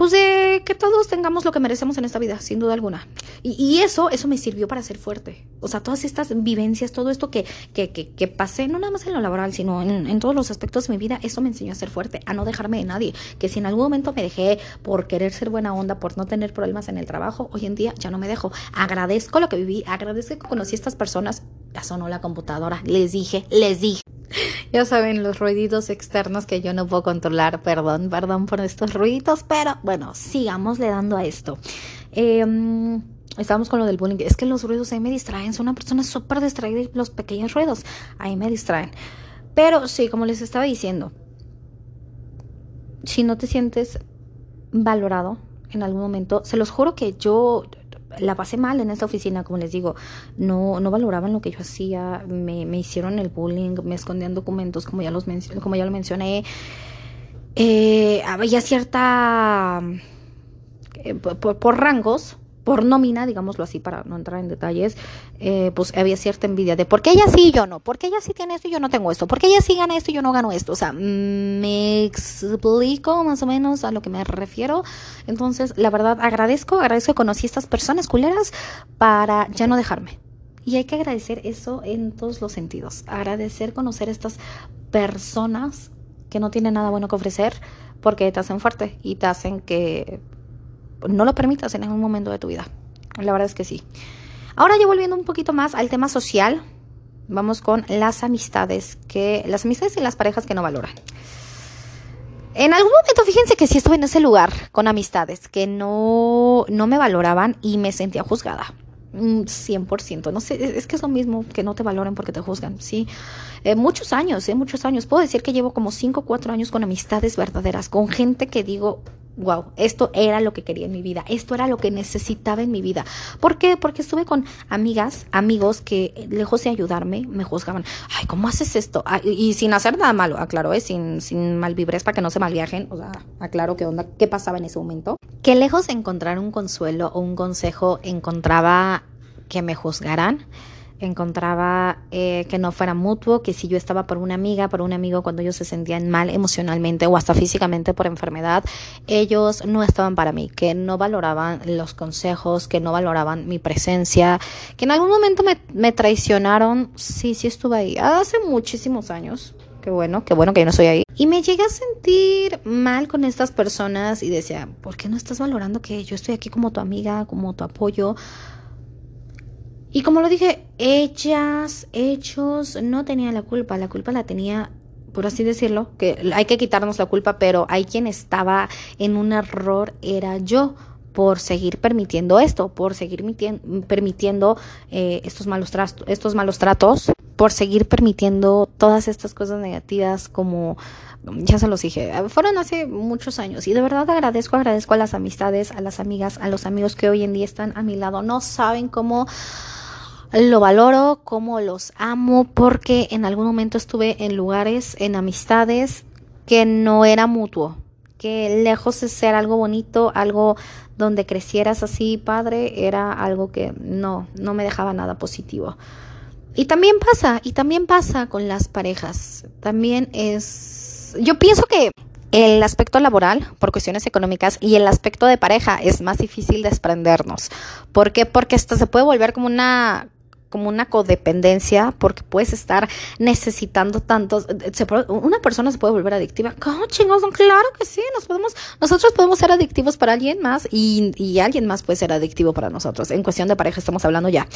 pues 0.00 0.12
de 0.12 0.62
que 0.64 0.74
todos 0.74 1.08
tengamos 1.08 1.44
lo 1.44 1.52
que 1.52 1.60
merecemos 1.60 1.98
en 1.98 2.06
esta 2.06 2.18
vida, 2.18 2.40
sin 2.40 2.58
duda 2.58 2.72
alguna. 2.72 3.06
Y, 3.42 3.80
eso, 3.80 4.08
eso 4.08 4.28
me 4.28 4.38
sirvió 4.38 4.66
para 4.66 4.82
ser 4.82 4.96
fuerte. 4.96 5.44
O 5.60 5.68
sea, 5.68 5.82
todas 5.82 6.04
estas 6.04 6.42
vivencias, 6.42 6.90
todo 6.92 7.10
esto 7.10 7.30
que, 7.30 7.44
que, 7.74 7.90
que, 7.90 8.26
pasé, 8.26 8.66
no 8.66 8.78
nada 8.78 8.90
más 8.90 9.06
en 9.06 9.12
lo 9.12 9.20
laboral, 9.20 9.52
sino 9.52 9.82
en, 9.82 10.06
en, 10.06 10.18
todos 10.18 10.34
los 10.34 10.50
aspectos 10.50 10.86
de 10.86 10.94
mi 10.94 10.96
vida, 10.96 11.20
eso 11.22 11.42
me 11.42 11.48
enseñó 11.48 11.72
a 11.72 11.74
ser 11.74 11.90
fuerte, 11.90 12.20
a 12.24 12.32
no 12.32 12.46
dejarme 12.46 12.78
de 12.78 12.84
nadie. 12.84 13.14
Que 13.38 13.50
si 13.50 13.58
en 13.58 13.66
algún 13.66 13.82
momento 13.82 14.14
me 14.14 14.22
dejé 14.22 14.58
por 14.82 15.06
querer 15.06 15.34
ser 15.34 15.50
buena 15.50 15.74
onda, 15.74 16.00
por 16.00 16.16
no 16.16 16.24
tener 16.24 16.54
problemas 16.54 16.88
en 16.88 16.96
el 16.96 17.04
trabajo, 17.04 17.50
hoy 17.52 17.66
en 17.66 17.74
día 17.74 17.92
ya 17.98 18.10
no 18.10 18.16
me 18.16 18.26
dejo. 18.26 18.52
Agradezco 18.72 19.38
lo 19.38 19.50
que 19.50 19.56
viví, 19.56 19.84
agradezco 19.86 20.38
que 20.38 20.48
conocí 20.48 20.76
a 20.76 20.76
estas 20.76 20.96
personas. 20.96 21.42
Ya 21.74 21.82
sonó 21.82 22.08
la 22.08 22.20
computadora, 22.20 22.82
les 22.84 23.12
dije, 23.12 23.46
les 23.50 23.80
dije. 23.80 24.02
Ya 24.72 24.84
saben, 24.84 25.22
los 25.24 25.38
ruiditos 25.40 25.90
externos 25.90 26.46
que 26.46 26.60
yo 26.60 26.72
no 26.72 26.86
puedo 26.86 27.02
controlar. 27.02 27.62
Perdón, 27.62 28.08
perdón 28.10 28.46
por 28.46 28.60
estos 28.60 28.94
ruiditos, 28.94 29.42
pero 29.42 29.78
bueno, 29.82 30.14
sigámosle 30.14 30.88
dando 30.88 31.16
a 31.16 31.24
esto. 31.24 31.58
Eh, 32.12 32.46
estábamos 33.36 33.68
con 33.68 33.80
lo 33.80 33.86
del 33.86 33.96
bullying. 33.96 34.18
Es 34.20 34.36
que 34.36 34.46
los 34.46 34.62
ruidos 34.62 34.92
ahí 34.92 35.00
me 35.00 35.10
distraen. 35.10 35.52
Soy 35.52 35.64
una 35.64 35.74
persona 35.74 36.04
súper 36.04 36.40
distraída 36.40 36.80
y 36.80 36.90
los 36.94 37.10
pequeños 37.10 37.54
ruidos 37.54 37.84
ahí 38.18 38.36
me 38.36 38.48
distraen. 38.48 38.90
Pero 39.54 39.88
sí, 39.88 40.08
como 40.08 40.26
les 40.26 40.40
estaba 40.40 40.64
diciendo, 40.64 41.12
si 43.04 43.24
no 43.24 43.36
te 43.36 43.46
sientes 43.46 43.98
valorado 44.72 45.38
en 45.70 45.82
algún 45.82 46.00
momento, 46.00 46.42
se 46.44 46.56
los 46.56 46.70
juro 46.70 46.94
que 46.94 47.14
yo 47.18 47.64
la 48.18 48.34
pasé 48.34 48.56
mal 48.56 48.80
en 48.80 48.90
esta 48.90 49.04
oficina, 49.04 49.44
como 49.44 49.58
les 49.58 49.72
digo, 49.72 49.94
no, 50.36 50.80
no 50.80 50.90
valoraban 50.90 51.32
lo 51.32 51.40
que 51.40 51.50
yo 51.50 51.60
hacía, 51.60 52.24
me, 52.26 52.66
me 52.66 52.78
hicieron 52.78 53.18
el 53.18 53.28
bullying, 53.28 53.76
me 53.84 53.94
escondían 53.94 54.34
documentos, 54.34 54.86
como 54.86 55.02
ya, 55.02 55.10
los 55.10 55.26
como 55.62 55.76
ya 55.76 55.84
lo 55.84 55.90
mencioné. 55.90 56.44
Eh, 57.56 58.22
había 58.26 58.60
cierta... 58.60 59.82
Eh, 61.02 61.14
por, 61.14 61.58
por, 61.58 61.78
rangos, 61.78 62.36
por 62.64 62.84
nómina, 62.84 63.26
digámoslo 63.26 63.64
así, 63.64 63.80
para 63.80 64.02
no 64.04 64.16
entrar 64.16 64.40
en 64.40 64.48
detalles, 64.48 64.96
eh, 65.38 65.72
pues 65.74 65.96
había 65.96 66.16
cierta 66.16 66.46
envidia 66.46 66.76
de 66.76 66.84
por 66.84 67.02
qué 67.02 67.10
ella 67.12 67.24
sí 67.34 67.48
y 67.48 67.52
yo 67.52 67.66
no, 67.66 67.80
por 67.80 67.98
qué 67.98 68.08
ella 68.08 68.20
sí 68.20 68.32
tiene 68.32 68.54
esto 68.54 68.68
y 68.68 68.70
yo 68.70 68.80
no 68.80 68.90
tengo 68.90 69.10
esto, 69.10 69.26
por 69.26 69.38
qué 69.38 69.48
ella 69.48 69.60
sí 69.60 69.76
gana 69.76 69.96
esto 69.96 70.10
y 70.10 70.14
yo 70.14 70.22
no 70.22 70.32
gano 70.32 70.52
esto. 70.52 70.72
O 70.72 70.76
sea, 70.76 70.92
me 70.92 72.04
explico 72.04 73.24
más 73.24 73.42
o 73.42 73.46
menos 73.46 73.84
a 73.84 73.92
lo 73.92 74.02
que 74.02 74.10
me 74.10 74.24
refiero. 74.24 74.84
Entonces, 75.26 75.74
la 75.76 75.90
verdad, 75.90 76.18
agradezco, 76.20 76.80
agradezco 76.80 77.12
que 77.12 77.16
conocí 77.16 77.46
a 77.46 77.48
estas 77.48 77.66
personas 77.66 78.06
culeras 78.06 78.52
para 78.98 79.48
ya 79.50 79.66
no 79.66 79.76
dejarme. 79.76 80.18
Y 80.64 80.76
hay 80.76 80.84
que 80.84 80.96
agradecer 80.96 81.40
eso 81.44 81.82
en 81.84 82.12
todos 82.12 82.40
los 82.40 82.52
sentidos. 82.52 83.04
Agradecer 83.06 83.72
conocer 83.72 84.08
a 84.08 84.12
estas 84.12 84.38
personas 84.90 85.90
que 86.28 86.40
no 86.40 86.50
tienen 86.50 86.74
nada 86.74 86.90
bueno 86.90 87.08
que 87.08 87.16
ofrecer 87.16 87.54
porque 88.00 88.30
te 88.32 88.40
hacen 88.40 88.60
fuerte 88.60 88.98
y 89.02 89.16
te 89.16 89.26
hacen 89.26 89.60
que 89.60 90.20
no 91.08 91.24
lo 91.24 91.34
permitas 91.34 91.74
en 91.74 91.84
algún 91.84 92.00
momento 92.00 92.30
de 92.30 92.38
tu 92.38 92.48
vida. 92.48 92.66
La 93.18 93.32
verdad 93.32 93.46
es 93.46 93.54
que 93.54 93.64
sí. 93.64 93.82
Ahora 94.56 94.74
ya 94.78 94.86
volviendo 94.86 95.16
un 95.16 95.24
poquito 95.24 95.52
más 95.52 95.74
al 95.74 95.88
tema 95.88 96.08
social, 96.08 96.62
vamos 97.28 97.60
con 97.60 97.84
las 97.88 98.22
amistades, 98.22 98.98
que 99.08 99.44
las 99.46 99.64
amistades 99.64 99.96
y 99.96 100.00
las 100.00 100.16
parejas 100.16 100.46
que 100.46 100.54
no 100.54 100.62
valoran. 100.62 100.92
En 102.54 102.74
algún 102.74 102.90
momento, 102.90 103.22
fíjense 103.24 103.56
que 103.56 103.66
sí 103.66 103.78
estuve 103.78 103.94
en 103.94 104.02
ese 104.02 104.18
lugar 104.18 104.52
con 104.72 104.88
amistades 104.88 105.48
que 105.48 105.66
no, 105.66 106.66
no 106.68 106.86
me 106.88 106.98
valoraban 106.98 107.56
y 107.62 107.78
me 107.78 107.92
sentía 107.92 108.22
juzgada. 108.24 108.74
100%, 109.12 110.32
no 110.32 110.40
sé, 110.40 110.78
es 110.78 110.86
que 110.86 110.94
es 110.94 111.02
lo 111.02 111.08
mismo 111.08 111.44
que 111.52 111.64
no 111.64 111.74
te 111.74 111.82
valoren 111.82 112.14
porque 112.14 112.32
te 112.32 112.40
juzgan, 112.40 112.80
sí. 112.80 113.08
Eh, 113.64 113.74
muchos 113.74 114.12
años, 114.12 114.48
eh, 114.48 114.54
muchos 114.54 114.84
años. 114.84 115.06
Puedo 115.06 115.22
decir 115.22 115.42
que 115.42 115.52
llevo 115.52 115.72
como 115.72 115.90
5 115.90 116.20
o 116.20 116.24
4 116.24 116.52
años 116.52 116.70
con 116.70 116.84
amistades 116.84 117.36
verdaderas, 117.36 117.88
con 117.88 118.08
gente 118.08 118.46
que 118.46 118.62
digo, 118.62 119.02
wow, 119.36 119.66
esto 119.76 120.10
era 120.14 120.40
lo 120.40 120.52
que 120.52 120.62
quería 120.62 120.86
en 120.86 120.92
mi 120.92 121.02
vida, 121.02 121.24
esto 121.28 121.54
era 121.54 121.66
lo 121.66 121.76
que 121.76 121.90
necesitaba 121.90 122.62
en 122.62 122.70
mi 122.70 122.82
vida. 122.82 123.04
¿Por 123.40 123.58
qué? 123.58 123.76
Porque 123.76 124.02
estuve 124.02 124.24
con 124.24 124.44
amigas, 124.68 125.26
amigos 125.32 125.80
que 125.80 126.28
lejos 126.30 126.64
de 126.64 126.70
ayudarme, 126.70 127.26
me 127.28 127.44
juzgaban, 127.44 127.84
ay, 128.18 128.26
¿cómo 128.26 128.48
haces 128.48 128.76
esto? 128.76 129.04
y, 129.24 129.54
sin 129.54 129.72
hacer 129.72 129.98
nada 129.98 130.12
malo, 130.12 130.38
aclaro, 130.38 130.72
¿eh? 130.72 130.80
sin, 130.80 131.20
sin 131.20 131.58
malvibres 131.58 132.04
para 132.04 132.14
que 132.14 132.20
no 132.20 132.30
se 132.30 132.38
malviajen, 132.38 132.88
o 132.90 132.96
sea, 132.96 133.12
aclaro 133.38 133.76
qué 133.76 133.86
onda, 133.86 134.06
qué 134.18 134.26
pasaba 134.26 134.58
en 134.58 134.64
ese 134.64 134.78
momento. 134.78 135.16
Que 135.42 135.54
lejos 135.54 135.86
de 135.86 135.94
encontrar 135.94 136.38
un 136.38 136.50
consuelo 136.50 137.10
o 137.14 137.20
un 137.20 137.36
consejo, 137.36 138.00
encontraba 138.02 139.04
que 139.48 139.62
me 139.62 139.74
juzgaran 139.74 140.46
encontraba 141.00 141.98
eh, 142.10 142.46
que 142.48 142.58
no 142.58 142.72
fuera 142.72 142.94
mutuo, 142.94 143.42
que 143.42 143.52
si 143.52 143.68
yo 143.68 143.76
estaba 143.76 144.06
por 144.06 144.18
una 144.18 144.34
amiga, 144.34 144.68
por 144.68 144.82
un 144.82 144.92
amigo, 144.92 145.22
cuando 145.22 145.42
ellos 145.42 145.56
se 145.56 145.64
sentían 145.64 146.10
mal 146.10 146.30
emocionalmente 146.30 147.06
o 147.06 147.16
hasta 147.16 147.34
físicamente 147.34 147.94
por 147.94 148.06
enfermedad, 148.06 148.64
ellos 149.06 149.64
no 149.66 149.82
estaban 149.82 150.14
para 150.14 150.32
mí, 150.32 150.50
que 150.54 150.74
no 150.74 150.98
valoraban 150.98 151.60
los 151.64 151.94
consejos, 151.94 152.68
que 152.68 152.80
no 152.80 152.92
valoraban 152.92 153.48
mi 153.48 153.58
presencia, 153.58 154.38
que 154.76 154.84
en 154.84 154.90
algún 154.90 155.08
momento 155.08 155.42
me, 155.42 155.58
me 155.72 155.92
traicionaron, 155.92 156.90
sí, 156.94 157.34
sí 157.34 157.46
estuve 157.46 157.76
ahí, 157.76 157.96
hace 157.98 158.38
muchísimos 158.46 159.10
años. 159.10 159.54
Qué 159.80 159.90
bueno, 159.90 160.24
qué 160.26 160.34
bueno 160.34 160.52
que 160.52 160.60
yo 160.60 160.66
no 160.66 160.70
estoy 160.70 160.86
ahí. 160.86 161.02
Y 161.16 161.26
me 161.26 161.42
llegué 161.42 161.62
a 161.62 161.68
sentir 161.68 162.60
mal 162.64 163.08
con 163.08 163.24
estas 163.24 163.50
personas 163.50 164.22
y 164.22 164.28
decía, 164.28 164.68
¿por 164.82 164.96
qué 164.96 165.08
no 165.08 165.16
estás 165.16 165.38
valorando 165.38 165.80
que 165.80 166.04
yo 166.04 166.14
estoy 166.14 166.34
aquí 166.34 166.50
como 166.50 166.70
tu 166.70 166.80
amiga, 166.80 167.24
como 167.24 167.54
tu 167.54 167.64
apoyo? 167.64 168.14
Y 169.92 170.02
como 170.02 170.20
lo 170.20 170.28
dije, 170.28 170.64
ellas, 170.78 171.88
ellos 171.92 172.78
no 172.80 173.04
tenían 173.04 173.34
la 173.34 173.42
culpa, 173.42 173.76
la 173.76 173.88
culpa 173.88 174.12
la 174.12 174.24
tenía, 174.24 174.70
por 175.12 175.26
así 175.26 175.42
decirlo, 175.42 175.90
que 175.98 176.30
hay 176.32 176.44
que 176.44 176.58
quitarnos 176.58 176.98
la 176.98 177.06
culpa, 177.06 177.38
pero 177.38 177.66
hay 177.68 177.84
quien 177.84 178.06
estaba 178.06 178.68
en 178.98 179.16
un 179.16 179.32
error, 179.32 179.94
era 180.00 180.38
yo 180.38 180.74
por 181.12 181.40
seguir 181.40 181.78
permitiendo 181.78 182.38
esto, 182.38 182.68
por 182.68 182.94
seguir 182.94 183.24
permitiendo 183.88 184.56
eh, 184.92 185.22
estos, 185.24 185.48
malos 185.48 185.72
estos 186.06 186.36
malos 186.36 186.58
tratos, 186.58 187.10
por 187.34 187.50
seguir 187.50 187.88
permitiendo 187.88 188.68
todas 188.78 189.08
estas 189.08 189.34
cosas 189.34 189.60
negativas 189.60 190.28
como 190.28 190.76
ya 191.24 191.58
se 191.58 191.68
los 191.68 191.82
dije, 191.82 192.12
fueron 192.28 192.56
hace 192.58 192.86
muchos 192.86 193.38
años 193.38 193.68
y 193.68 193.74
de 193.74 193.82
verdad 193.82 194.08
agradezco, 194.08 194.56
agradezco 194.56 194.94
a 194.94 194.96
las 194.96 195.12
amistades, 195.14 195.70
a 195.72 195.80
las 195.80 196.00
amigas, 196.00 196.38
a 196.38 196.48
los 196.48 196.64
amigos 196.64 196.96
que 196.96 197.10
hoy 197.10 197.22
en 197.22 197.32
día 197.32 197.44
están 197.44 197.76
a 197.76 197.82
mi 197.82 197.96
lado. 197.96 198.22
No 198.22 198.40
saben 198.40 198.88
cómo 198.88 199.26
lo 200.32 200.60
valoro, 200.60 201.20
como 201.24 201.60
los 201.60 201.92
amo, 201.96 202.44
porque 202.44 203.08
en 203.10 203.24
algún 203.24 203.46
momento 203.46 203.78
estuve 203.78 204.24
en 204.24 204.36
lugares, 204.36 204.96
en 204.98 205.16
amistades 205.16 206.04
que 206.46 206.64
no 206.66 207.04
era 207.04 207.26
mutuo, 207.26 207.76
que 208.18 208.62
lejos 208.62 209.00
de 209.00 209.08
ser 209.08 209.34
algo 209.34 209.56
bonito, 209.56 210.12
algo 210.14 210.56
donde 210.96 211.26
crecieras 211.26 211.82
así, 211.82 212.16
padre, 212.16 212.86
era 212.86 213.12
algo 213.12 213.50
que 213.50 213.72
no, 213.80 214.28
no 214.34 214.54
me 214.54 214.64
dejaba 214.64 214.92
nada 214.92 215.18
positivo. 215.18 215.76
Y 216.54 216.66
también 216.66 216.96
pasa, 216.98 217.40
y 217.42 217.52
también 217.52 217.86
pasa 217.86 218.26
con 218.26 218.48
las 218.48 218.68
parejas. 218.68 219.46
También 219.60 220.10
es, 220.12 221.16
yo 221.20 221.38
pienso 221.38 221.64
que 221.64 221.90
el 222.32 222.62
aspecto 222.62 223.00
laboral, 223.00 223.48
por 223.58 223.72
cuestiones 223.72 224.06
económicas, 224.06 224.58
y 224.60 224.76
el 224.76 224.86
aspecto 224.86 225.26
de 225.26 225.38
pareja 225.38 225.78
es 225.82 226.00
más 226.00 226.18
difícil 226.18 226.62
desprendernos. 226.62 227.50
¿Por 227.92 228.12
qué? 228.12 228.26
Porque 228.26 228.56
esto 228.56 228.76
se 228.76 228.86
puede 228.86 229.04
volver 229.04 229.32
como 229.32 229.46
una 229.46 230.08
como 230.50 230.68
una 230.68 230.86
codependencia 230.86 231.94
porque 231.96 232.22
puedes 232.22 232.52
estar 232.52 232.88
necesitando 233.18 234.00
tantos 234.00 234.46
una 235.08 235.38
persona 235.40 235.72
se 235.72 235.78
puede 235.78 235.92
volver 235.92 236.14
adictiva. 236.14 236.54
¿cómo 236.58 236.86
claro 237.32 237.68
que 237.78 237.86
sí 237.86 238.02
nos 238.14 238.26
podemos 238.26 238.54
nosotros 238.80 239.12
podemos 239.12 239.38
ser 239.38 239.52
adictivos 239.52 239.96
para 239.96 240.12
alguien 240.12 240.40
más 240.42 240.68
y, 240.70 241.38
alguien 241.40 241.66
más 241.66 241.82
puede 241.82 241.96
ser 241.96 242.12
adictivo 242.12 242.52
para 242.52 242.68
nosotros. 242.68 243.10
En 243.10 243.22
cuestión 243.22 243.48
de 243.48 243.56
pareja 243.56 243.80
estamos 243.80 244.04
hablando 244.04 244.28
ya. 244.28 244.46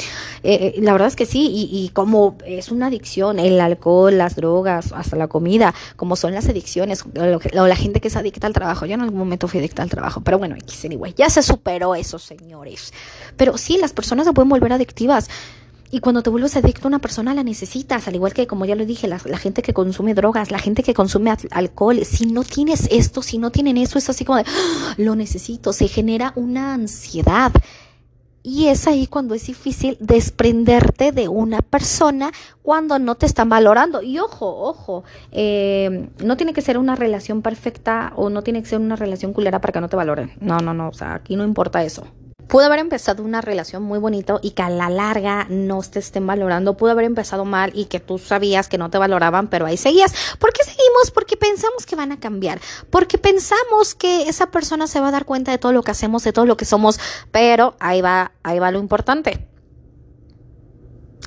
Eh, 0.43 0.73
eh, 0.77 0.81
la 0.81 0.91
verdad 0.91 1.07
es 1.07 1.15
que 1.15 1.25
sí 1.25 1.47
y, 1.49 1.85
y, 1.85 1.89
como 1.89 2.37
es 2.45 2.69
una 2.69 2.87
adicción 2.87 3.39
el 3.39 3.59
alcohol 3.59 4.17
las 4.17 4.35
drogas 4.35 4.91
hasta 4.91 5.15
la 5.15 5.27
comida 5.27 5.73
como 5.95 6.15
son 6.15 6.33
las 6.33 6.47
adicciones 6.47 7.03
o 7.03 7.67
la 7.67 7.75
gente 7.75 8.01
que 8.01 8.09
es 8.09 8.15
adicta 8.15 8.47
al 8.47 8.53
trabajo 8.53 8.85
yo 8.85 8.93
en 8.93 9.01
algún 9.01 9.19
momento 9.19 9.47
fui 9.47 9.59
adicta 9.59 9.81
al 9.81 9.89
trabajo 9.89 10.21
pero 10.21 10.37
bueno 10.37 10.55
anyway, 10.83 11.13
ya 11.15 11.29
se 11.29 11.41
superó 11.41 11.95
eso 11.95 12.19
señores. 12.19 12.93
Pero 13.37 13.57
sí 13.57 13.77
las 13.77 13.93
personas 13.93 14.25
se 14.25 14.33
pueden 14.33 14.49
volver 14.49 14.73
adictivas 14.73 15.29
y 15.95 16.01
cuando 16.01 16.21
te 16.21 16.29
vuelves 16.29 16.57
adicto 16.57 16.87
a 16.87 16.89
una 16.89 16.99
persona 16.99 17.33
la 17.33 17.41
necesitas, 17.41 18.05
al 18.09 18.15
igual 18.15 18.33
que 18.33 18.47
como 18.47 18.65
ya 18.65 18.75
lo 18.75 18.85
dije, 18.85 19.07
la, 19.07 19.17
gente 19.17 19.61
que 19.61 19.73
consume 19.73 20.13
drogas, 20.13 20.51
la 20.51 20.59
gente 20.59 20.83
que 20.83 20.93
consume 20.93 21.33
alcohol, 21.51 22.03
si 22.03 22.25
no 22.25 22.43
tienes 22.43 22.89
esto, 22.91 23.21
si 23.21 23.37
no 23.37 23.49
tienen 23.49 23.77
eso, 23.77 23.97
es 23.97 24.09
así 24.09 24.25
como 24.25 24.39
de, 24.39 24.43
¡Ah! 24.45 24.95
lo 24.97 25.15
necesito, 25.15 25.71
se 25.71 25.87
genera 25.87 26.33
una 26.35 26.73
ansiedad. 26.73 27.53
Y 28.43 28.67
es 28.67 28.87
ahí 28.87 29.07
cuando 29.07 29.35
es 29.35 29.47
difícil 29.47 29.95
desprenderte 30.01 31.13
de 31.13 31.29
una 31.29 31.61
persona 31.61 32.29
cuando 32.61 32.99
no 32.99 33.15
te 33.15 33.25
están 33.25 33.47
valorando. 33.47 34.01
Y 34.01 34.19
ojo, 34.19 34.53
ojo, 34.67 35.05
eh, 35.31 36.09
no 36.21 36.35
tiene 36.35 36.51
que 36.51 36.61
ser 36.61 36.77
una 36.77 36.97
relación 36.97 37.41
perfecta 37.41 38.11
o 38.17 38.29
no 38.29 38.41
tiene 38.41 38.61
que 38.61 38.67
ser 38.67 38.81
una 38.81 38.97
relación 38.97 39.31
culera 39.31 39.61
para 39.61 39.71
que 39.71 39.79
no 39.79 39.87
te 39.87 39.95
valoren. 39.95 40.33
No, 40.41 40.57
no, 40.57 40.73
no, 40.73 40.89
o 40.89 40.93
sea, 40.93 41.13
aquí 41.13 41.37
no 41.37 41.45
importa 41.45 41.85
eso. 41.85 42.05
Pudo 42.47 42.65
haber 42.65 42.79
empezado 42.79 43.23
una 43.23 43.41
relación 43.41 43.81
muy 43.81 43.97
bonita 43.97 44.37
y 44.41 44.51
que 44.51 44.61
a 44.61 44.69
la 44.69 44.89
larga 44.89 45.47
no 45.49 45.81
te 45.81 45.99
estén 45.99 46.27
valorando. 46.27 46.77
Pudo 46.77 46.91
haber 46.91 47.05
empezado 47.05 47.43
mal 47.43 47.71
y 47.73 47.85
que 47.85 47.99
tú 47.99 48.19
sabías 48.19 48.67
que 48.67 48.77
no 48.77 48.89
te 48.89 48.97
valoraban, 48.97 49.49
pero 49.49 49.65
ahí 49.65 49.77
seguías. 49.77 50.13
¿Por 50.37 50.53
qué 50.53 50.63
seguimos? 50.63 51.11
Porque 51.13 51.37
pensamos 51.37 51.85
que 51.85 51.95
van 51.95 52.11
a 52.11 52.19
cambiar. 52.19 52.61
Porque 52.91 53.17
pensamos 53.17 53.95
que 53.95 54.29
esa 54.29 54.51
persona 54.51 54.87
se 54.87 54.99
va 54.99 55.07
a 55.07 55.11
dar 55.11 55.25
cuenta 55.25 55.51
de 55.51 55.57
todo 55.57 55.71
lo 55.71 55.81
que 55.81 55.91
hacemos, 55.91 56.23
de 56.23 56.33
todo 56.33 56.45
lo 56.45 56.55
que 56.55 56.65
somos. 56.65 56.99
Pero 57.31 57.75
ahí 57.79 58.01
va, 58.01 58.33
ahí 58.43 58.59
va 58.59 58.71
lo 58.71 58.79
importante. 58.79 59.47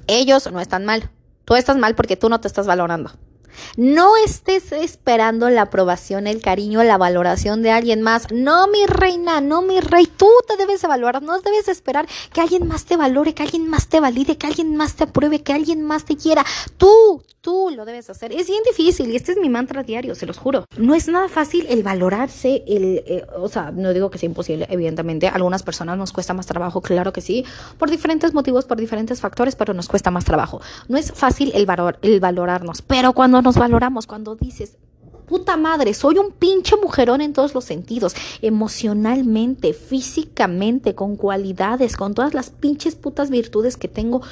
Ellos 0.07 0.51
no 0.53 0.61
están 0.61 0.85
mal. 0.85 1.11
Tú 1.45 1.57
estás 1.57 1.77
mal 1.77 1.95
porque 1.95 2.17
tú 2.17 2.29
no 2.29 2.41
te 2.41 2.47
estás 2.47 2.67
valorando. 2.67 3.11
No 3.77 4.17
estés 4.17 4.73
esperando 4.73 5.51
la 5.51 5.63
aprobación, 5.63 6.27
el 6.27 6.43
cariño, 6.43 6.83
la 6.83 6.99
valoración 6.99 7.63
de 7.63 7.71
alguien 7.71 8.03
más. 8.03 8.31
No, 8.33 8.69
mi 8.69 8.87
reina, 8.87 9.41
no, 9.41 9.63
mi 9.63 9.81
rey. 9.81 10.07
Tú 10.07 10.29
te 10.47 10.57
debes 10.57 10.83
evaluar. 10.85 11.23
No 11.23 11.41
debes 11.41 11.69
esperar 11.69 12.07
que 12.33 12.41
alguien 12.41 12.67
más 12.67 12.85
te 12.85 12.97
valore, 12.97 13.35
que 13.35 13.43
alguien 13.43 13.69
más 13.69 13.89
te 13.89 14.01
valide, 14.01 14.37
que 14.37 14.47
alguien 14.47 14.77
más 14.77 14.95
te 14.95 15.05
apruebe, 15.05 15.43
que 15.43 15.53
alguien 15.53 15.83
más 15.83 16.05
te 16.05 16.17
quiera. 16.17 16.45
Tú, 16.77 17.23
tú 17.41 17.71
lo 17.75 17.85
debes 17.85 18.11
hacer. 18.11 18.33
Es 18.33 18.49
bien 18.49 18.63
difícil 18.65 19.11
y 19.11 19.17
este 19.17 19.33
es 19.33 19.39
mi 19.39 19.49
mantra 19.49 19.83
diario, 19.83 20.15
se 20.15 20.27
los 20.27 20.39
juro. 20.39 20.65
No 20.77 20.95
es 20.95 21.09
nada 21.09 21.29
fácil 21.29 21.67
el 21.69 21.83
valorarse, 21.83 22.63
eh, 22.67 23.27
o 23.37 23.49
sea, 23.49 23.71
no 23.71 23.93
digo 23.93 24.11
que 24.11 24.19
sea 24.19 24.27
imposible, 24.27 24.67
evidentemente. 24.71 25.29
Algunas 25.29 25.63
personas 25.63 25.97
nos 25.97 26.13
cuesta 26.13 26.35
más 26.35 26.47
trabajo, 26.47 26.81
claro 26.83 27.13
que 27.13 27.21
sí, 27.21 27.45
por 27.79 27.91
diferentes 27.91 28.35
motivos, 28.35 28.65
por 28.65 28.77
diferentes 28.77 29.21
factores, 29.21 29.57
pero 29.57 29.73
nos 29.73 29.89
cuesta 29.89 30.11
más 30.11 30.25
trabajo. 30.25 30.61
No 30.89 30.99
es 30.99 31.13
fácil 31.13 31.53
el, 31.55 31.67
valor, 31.67 31.99
el 32.03 32.21
valorarnos, 32.21 32.83
pero 32.83 33.13
cuando 33.13 33.41
nos 33.41 33.48
valoramos, 33.57 34.07
cuando 34.07 34.35
dices, 34.37 34.77
puta 35.29 35.57
madre, 35.57 35.95
soy 35.95 36.19
un 36.19 36.33
pinche 36.33 36.77
mujerón 36.77 37.21
en 37.21 37.33
todos 37.33 37.55
los 37.55 37.65
sentidos, 37.65 38.15
emocionalmente, 38.43 39.75
físicamente, 39.75 40.95
con 40.95 41.17
cualidades, 41.17 41.97
con 41.97 42.15
todas 42.15 42.35
las 42.35 42.51
pinches 42.51 42.95
putas 42.95 43.31
virtudes 43.31 43.77
que 43.77 43.89
tengo 43.89 44.23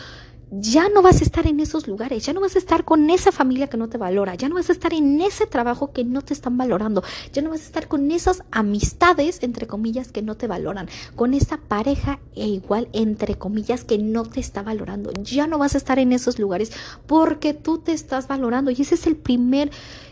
ya 0.51 0.89
no 0.89 1.03
vas 1.03 1.21
a 1.21 1.25
estar 1.25 1.47
en 1.47 1.61
esos 1.61 1.89
lugares, 1.89 2.25
ya 2.25 2.33
no 2.33 2.41
vas 2.41 2.55
a 2.55 2.59
estar 2.59 2.85
con 2.85 3.11
esa 3.11 3.33
familia 3.33 3.67
que 3.67 3.77
no 3.77 3.89
te 3.89 3.99
valora, 3.99 4.35
ya 4.35 4.49
no 4.49 4.55
vas 4.55 4.69
a 4.69 4.73
estar 4.73 4.93
en 4.93 5.21
ese 5.21 5.47
trabajo 5.47 5.93
que 5.93 6.05
no 6.05 6.23
te 6.23 6.35
están 6.35 6.57
valorando, 6.57 7.03
ya 7.33 7.43
no 7.43 7.51
vas 7.51 7.61
a 7.61 7.65
estar 7.65 7.89
con 7.89 8.11
esas 8.13 8.43
amistades, 8.53 9.43
entre 9.43 9.67
comillas, 9.67 10.13
que 10.13 10.23
no 10.23 10.37
te 10.37 10.47
valoran, 10.47 10.89
con 11.17 11.35
esa 11.35 11.57
pareja 11.57 12.21
e 12.35 12.47
igual, 12.47 12.89
entre 12.93 13.35
comillas, 13.35 13.85
que 13.85 13.99
no 13.99 14.25
te 14.25 14.41
está 14.41 14.63
valorando, 14.63 15.13
ya 15.23 15.47
no 15.47 15.59
vas 15.59 15.75
a 15.75 15.79
estar 15.79 15.99
en 15.99 16.13
esos 16.13 16.39
lugares 16.39 16.73
porque 17.07 17.53
tú 17.53 17.79
te 17.79 17.93
estás 17.93 18.29
valorando. 18.29 18.71
Y 18.71 18.81
ese 18.81 18.95
es 18.95 19.07
el 19.07 19.17
primer 19.17 19.71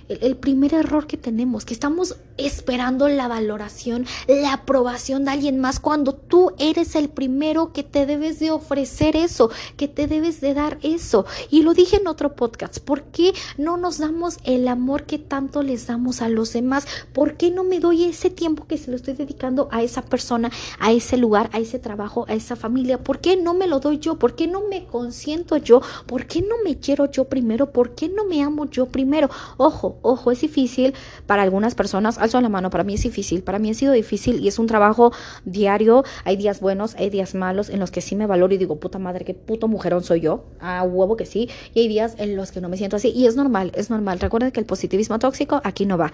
el, 0.09 0.37
primer 0.37 0.75
error 0.75 1.07
que 1.07 1.17
tenemos, 1.17 1.65
que 1.65 1.75
estamos 1.75 2.17
esperando 2.37 3.09
la 3.09 3.29
valoración, 3.29 4.07
la 4.27 4.53
aprobación 4.53 5.25
de 5.25 5.31
alguien 5.31 5.61
más 5.61 5.81
cuando 5.81 6.15
tú 6.15 6.53
eres 6.59 6.95
el 6.95 7.09
primero 7.09 7.73
que 7.73 7.83
te 7.83 8.07
debes 8.07 8.39
de 8.39 8.51
ofrecer 8.51 9.17
eso, 9.17 9.51
que 9.77 9.89
te 9.89 10.07
debes 10.07 10.24
de 10.25 10.55
dar 10.55 10.79
eso. 10.83 11.27
Y 11.51 11.63
lo 11.63 11.75
dije 11.75 11.97
en 11.97 12.07
otro 12.07 12.35
podcast, 12.35 12.79
¿por 12.79 13.03
qué 13.05 13.33
no 13.59 13.77
nos 13.77 13.99
damos 13.99 14.39
el 14.45 14.69
amor 14.69 15.05
que 15.05 15.19
tanto 15.19 15.63
les 15.63 15.87
damos 15.87 16.23
a 16.23 16.29
los 16.29 16.53
demás? 16.53 16.87
¿Por 17.13 17.37
qué 17.37 17.51
no 17.51 17.65
me 17.65 17.81
doy 17.81 18.05
ese 18.05 18.31
tiempo 18.31 18.67
que 18.67 18.79
se 18.79 18.91
lo 18.91 18.97
estoy 18.97 19.15
dedicando 19.15 19.69
a 19.71 19.83
esa 19.83 20.03
persona, 20.03 20.51
a 20.79 20.93
ese 20.93 21.17
lugar, 21.17 21.51
a 21.53 21.59
ese 21.59 21.79
trabajo, 21.79 22.25
a 22.29 22.35
esa 22.35 22.57
familia? 22.57 23.03
¿Por 23.03 23.21
qué 23.21 23.37
no 23.37 23.55
me 23.55 23.67
lo 23.67 23.81
doy 23.81 23.99
yo? 23.99 24.19
¿Por 24.19 24.35
qué 24.35 24.47
no 24.47 24.63
me 24.69 24.87
consiento 24.87 25.57
yo? 25.57 25.81
¿Por 26.07 26.27
qué 26.27 26.43
no 26.43 26.57
me 26.65 26.79
quiero 26.79 27.11
yo 27.11 27.25
primero? 27.25 27.73
¿Por 27.73 27.95
qué 27.95 28.09
no 28.09 28.25
me 28.25 28.43
amo 28.43 28.71
yo 28.71 28.87
primero? 28.87 29.29
Ojo, 29.57 29.99
ojo, 30.03 30.31
es 30.31 30.41
difícil 30.41 30.95
para 31.27 31.43
algunas 31.43 31.75
personas, 31.75 32.19
alzo 32.19 32.41
la 32.41 32.49
mano, 32.49 32.71
para 32.71 32.85
mí 32.85 32.95
es 32.95 33.03
difícil, 33.03 33.43
para 33.43 33.59
mí 33.59 33.71
ha 33.71 33.75
sido 33.75 33.93
difícil 33.93 34.41
y 34.41 34.49
es 34.49 34.59
un 34.59 34.67
trabajo 34.67 35.13
diario, 35.45 36.05
hay 36.25 36.37
días 36.37 36.61
buenos, 36.61 36.95
hay 36.97 37.11
días 37.11 37.35
malos 37.35 37.69
en 37.71 37.81
los 37.81 37.91
que 37.91 38.01
sí 38.01 38.17
me 38.17 38.27
valoro 38.27 38.55
y 38.55 38.59
digo, 38.59 38.77
puta 38.77 38.99
madre, 38.99 39.25
qué 39.25 39.35
puto 39.35 39.69
mujerón 39.69 40.03
soy 40.03 40.14
yo, 40.17 40.45
a 40.61 40.83
huevo 40.83 41.17
que 41.17 41.27
sí, 41.27 41.49
y 41.75 41.81
hay 41.81 41.89
días 41.89 42.15
en 42.19 42.37
los 42.37 42.53
que 42.53 42.61
no 42.61 42.69
me 42.69 42.77
siento 42.77 42.97
así 42.97 43.11
y 43.11 43.27
es 43.27 43.37
normal, 43.37 43.73
es 43.75 43.91
normal, 43.91 44.21
recuerden 44.21 44.51
que 44.53 44.61
el 44.61 44.67
positivismo 44.67 45.19
tóxico 45.19 45.61
aquí 45.65 45.87
no 45.87 45.99
va, 45.99 46.13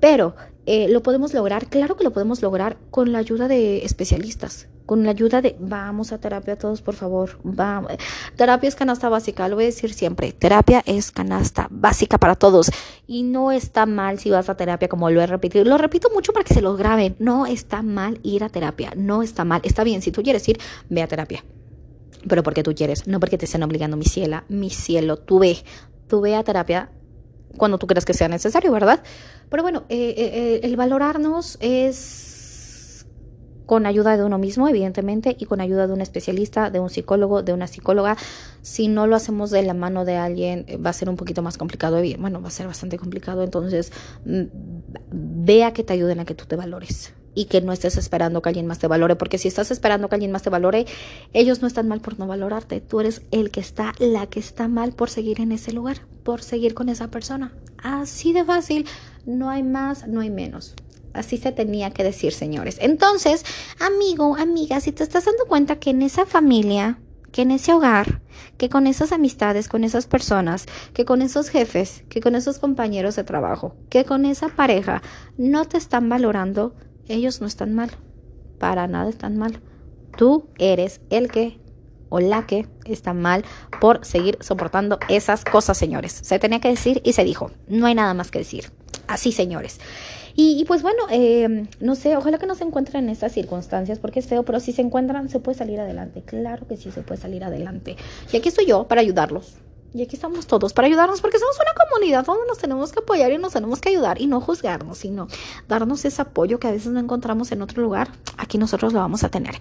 pero 0.00 0.34
eh, 0.66 0.88
lo 0.88 1.02
podemos 1.02 1.32
lograr, 1.32 1.68
claro 1.68 1.96
que 1.96 2.04
lo 2.04 2.12
podemos 2.12 2.42
lograr 2.42 2.76
con 2.90 3.12
la 3.12 3.18
ayuda 3.18 3.46
de 3.46 3.84
especialistas, 3.84 4.68
con 4.86 5.04
la 5.04 5.10
ayuda 5.10 5.40
de 5.40 5.56
vamos 5.58 6.12
a 6.12 6.18
terapia 6.18 6.58
todos, 6.58 6.82
por 6.82 6.94
favor. 6.94 7.38
Vamos. 7.44 7.92
Terapia 8.36 8.68
es 8.68 8.74
canasta 8.74 9.08
básica, 9.08 9.48
lo 9.48 9.56
voy 9.56 9.64
a 9.64 9.66
decir 9.68 9.92
siempre. 9.92 10.32
Terapia 10.32 10.82
es 10.86 11.10
canasta 11.12 11.68
básica 11.70 12.18
para 12.18 12.34
todos. 12.34 12.70
Y 13.06 13.22
no 13.22 13.52
está 13.52 13.86
mal 13.86 14.18
si 14.18 14.30
vas 14.30 14.48
a 14.48 14.56
terapia, 14.56 14.88
como 14.88 15.08
lo 15.08 15.20
he 15.20 15.26
repetido. 15.26 15.64
Lo 15.64 15.78
repito 15.78 16.10
mucho 16.10 16.32
para 16.32 16.44
que 16.44 16.54
se 16.54 16.62
lo 16.62 16.76
graben. 16.76 17.16
No 17.18 17.46
está 17.46 17.82
mal 17.82 18.18
ir 18.22 18.44
a 18.44 18.48
terapia. 18.48 18.92
No 18.96 19.22
está 19.22 19.44
mal. 19.44 19.60
Está 19.64 19.84
bien, 19.84 20.02
si 20.02 20.10
tú 20.10 20.22
quieres 20.22 20.48
ir, 20.48 20.58
ve 20.88 21.02
a 21.02 21.08
terapia. 21.08 21.44
Pero 22.28 22.42
porque 22.42 22.62
tú 22.62 22.74
quieres, 22.74 23.06
no 23.06 23.20
porque 23.20 23.38
te 23.38 23.46
estén 23.46 23.62
obligando, 23.62 23.96
mi 23.96 24.04
cielo, 24.04 24.42
mi 24.48 24.70
cielo. 24.70 25.16
Tú 25.16 25.38
ve, 25.38 25.58
tú 26.08 26.20
ve 26.20 26.36
a 26.36 26.44
terapia 26.44 26.90
cuando 27.56 27.78
tú 27.78 27.86
creas 27.86 28.04
que 28.04 28.14
sea 28.14 28.28
necesario, 28.28 28.72
¿verdad? 28.72 29.02
Pero 29.48 29.62
bueno, 29.62 29.84
eh, 29.88 30.14
eh, 30.16 30.30
eh, 30.34 30.60
el 30.62 30.76
valorarnos 30.76 31.58
es 31.60 33.06
con 33.66 33.86
ayuda 33.86 34.16
de 34.16 34.24
uno 34.24 34.38
mismo, 34.38 34.68
evidentemente, 34.68 35.36
y 35.38 35.46
con 35.46 35.60
ayuda 35.60 35.86
de 35.86 35.92
un 35.92 36.00
especialista, 36.00 36.70
de 36.70 36.80
un 36.80 36.90
psicólogo, 36.90 37.42
de 37.42 37.52
una 37.52 37.66
psicóloga. 37.66 38.16
Si 38.60 38.88
no 38.88 39.06
lo 39.06 39.16
hacemos 39.16 39.50
de 39.50 39.62
la 39.62 39.74
mano 39.74 40.04
de 40.04 40.16
alguien, 40.16 40.66
va 40.84 40.90
a 40.90 40.92
ser 40.92 41.08
un 41.08 41.16
poquito 41.16 41.42
más 41.42 41.58
complicado. 41.58 42.02
Bueno, 42.18 42.42
va 42.42 42.48
a 42.48 42.50
ser 42.50 42.66
bastante 42.66 42.98
complicado. 42.98 43.42
Entonces, 43.42 43.92
mm, 44.24 44.42
vea 45.10 45.72
que 45.72 45.84
te 45.84 45.92
ayuden 45.92 46.20
a 46.20 46.24
que 46.24 46.34
tú 46.34 46.44
te 46.46 46.56
valores 46.56 47.14
y 47.34 47.46
que 47.46 47.60
no 47.60 47.72
estés 47.72 47.96
esperando 47.96 48.42
que 48.42 48.48
alguien 48.48 48.66
más 48.66 48.78
te 48.78 48.86
valore, 48.86 49.16
porque 49.16 49.38
si 49.38 49.48
estás 49.48 49.70
esperando 49.70 50.08
que 50.08 50.16
alguien 50.16 50.32
más 50.32 50.42
te 50.42 50.50
valore, 50.50 50.86
ellos 51.32 51.62
no 51.62 51.68
están 51.68 51.88
mal 51.88 52.00
por 52.00 52.18
no 52.18 52.26
valorarte, 52.26 52.80
tú 52.80 53.00
eres 53.00 53.22
el 53.30 53.50
que 53.50 53.60
está, 53.60 53.94
la 53.98 54.26
que 54.26 54.40
está 54.40 54.68
mal 54.68 54.92
por 54.92 55.10
seguir 55.10 55.40
en 55.40 55.52
ese 55.52 55.72
lugar, 55.72 55.98
por 56.22 56.42
seguir 56.42 56.74
con 56.74 56.88
esa 56.88 57.08
persona. 57.08 57.54
Así 57.82 58.32
de 58.32 58.44
fácil, 58.44 58.86
no 59.26 59.50
hay 59.50 59.62
más, 59.62 60.06
no 60.06 60.20
hay 60.20 60.30
menos. 60.30 60.74
Así 61.14 61.36
se 61.36 61.52
tenía 61.52 61.90
que 61.90 62.04
decir, 62.04 62.32
señores. 62.32 62.78
Entonces, 62.80 63.44
amigo, 63.80 64.36
amiga, 64.36 64.80
si 64.80 64.92
te 64.92 65.02
estás 65.02 65.26
dando 65.26 65.44
cuenta 65.46 65.76
que 65.76 65.90
en 65.90 66.02
esa 66.02 66.24
familia, 66.24 66.98
que 67.32 67.42
en 67.42 67.50
ese 67.50 67.72
hogar, 67.72 68.22
que 68.56 68.68
con 68.68 68.86
esas 68.86 69.12
amistades, 69.12 69.68
con 69.68 69.84
esas 69.84 70.06
personas, 70.06 70.66
que 70.94 71.04
con 71.04 71.22
esos 71.22 71.48
jefes, 71.48 72.04
que 72.08 72.20
con 72.20 72.34
esos 72.34 72.58
compañeros 72.58 73.16
de 73.16 73.24
trabajo, 73.24 73.74
que 73.88 74.04
con 74.04 74.24
esa 74.24 74.48
pareja 74.48 75.02
no 75.36 75.66
te 75.66 75.78
están 75.78 76.08
valorando, 76.08 76.74
ellos 77.12 77.40
no 77.40 77.46
están 77.46 77.74
mal. 77.74 77.90
Para 78.58 78.86
nada 78.86 79.10
están 79.10 79.36
mal. 79.36 79.60
Tú 80.16 80.46
eres 80.58 81.00
el 81.10 81.30
que 81.30 81.58
o 82.08 82.20
la 82.20 82.46
que 82.46 82.66
está 82.84 83.14
mal 83.14 83.44
por 83.80 84.04
seguir 84.04 84.36
soportando 84.40 84.98
esas 85.08 85.44
cosas, 85.44 85.78
señores. 85.78 86.12
Se 86.12 86.38
tenía 86.38 86.60
que 86.60 86.68
decir 86.68 87.00
y 87.04 87.14
se 87.14 87.24
dijo. 87.24 87.50
No 87.68 87.86
hay 87.86 87.94
nada 87.94 88.12
más 88.12 88.30
que 88.30 88.38
decir. 88.38 88.70
Así, 89.08 89.32
señores. 89.32 89.80
Y, 90.34 90.64
pues 90.66 90.82
bueno, 90.82 91.04
eh, 91.10 91.66
no 91.80 91.94
sé, 91.94 92.16
ojalá 92.16 92.38
que 92.38 92.46
no 92.46 92.54
se 92.54 92.64
encuentren 92.64 93.04
en 93.04 93.10
estas 93.10 93.32
circunstancias 93.32 93.98
porque 93.98 94.20
es 94.20 94.26
feo, 94.26 94.44
pero 94.44 94.60
si 94.60 94.72
se 94.72 94.82
encuentran 94.82 95.28
se 95.28 95.40
puede 95.40 95.58
salir 95.58 95.80
adelante. 95.80 96.22
Claro 96.22 96.66
que 96.66 96.76
sí 96.76 96.90
se 96.90 97.02
puede 97.02 97.20
salir 97.20 97.44
adelante. 97.44 97.96
Y 98.32 98.36
aquí 98.36 98.48
estoy 98.48 98.66
yo 98.66 98.88
para 98.88 99.00
ayudarlos. 99.00 99.56
Y 99.94 100.02
aquí 100.02 100.16
estamos 100.16 100.46
todos 100.46 100.72
para 100.72 100.88
ayudarnos 100.88 101.20
porque 101.20 101.38
somos 101.38 101.56
una 101.56 101.84
comunidad 101.86 102.24
donde 102.24 102.46
nos 102.46 102.58
tenemos 102.58 102.92
que 102.92 103.00
apoyar 103.00 103.30
y 103.30 103.38
nos 103.38 103.52
tenemos 103.52 103.80
que 103.80 103.90
ayudar 103.90 104.20
y 104.20 104.26
no 104.26 104.40
juzgarnos, 104.40 104.98
sino 104.98 105.28
darnos 105.68 106.04
ese 106.04 106.22
apoyo 106.22 106.58
que 106.58 106.68
a 106.68 106.70
veces 106.70 106.92
no 106.92 107.00
encontramos 107.00 107.52
en 107.52 107.60
otro 107.60 107.82
lugar. 107.82 108.10
Aquí 108.38 108.56
nosotros 108.56 108.92
lo 108.92 109.00
vamos 109.00 109.22
a 109.22 109.28
tener. 109.28 109.56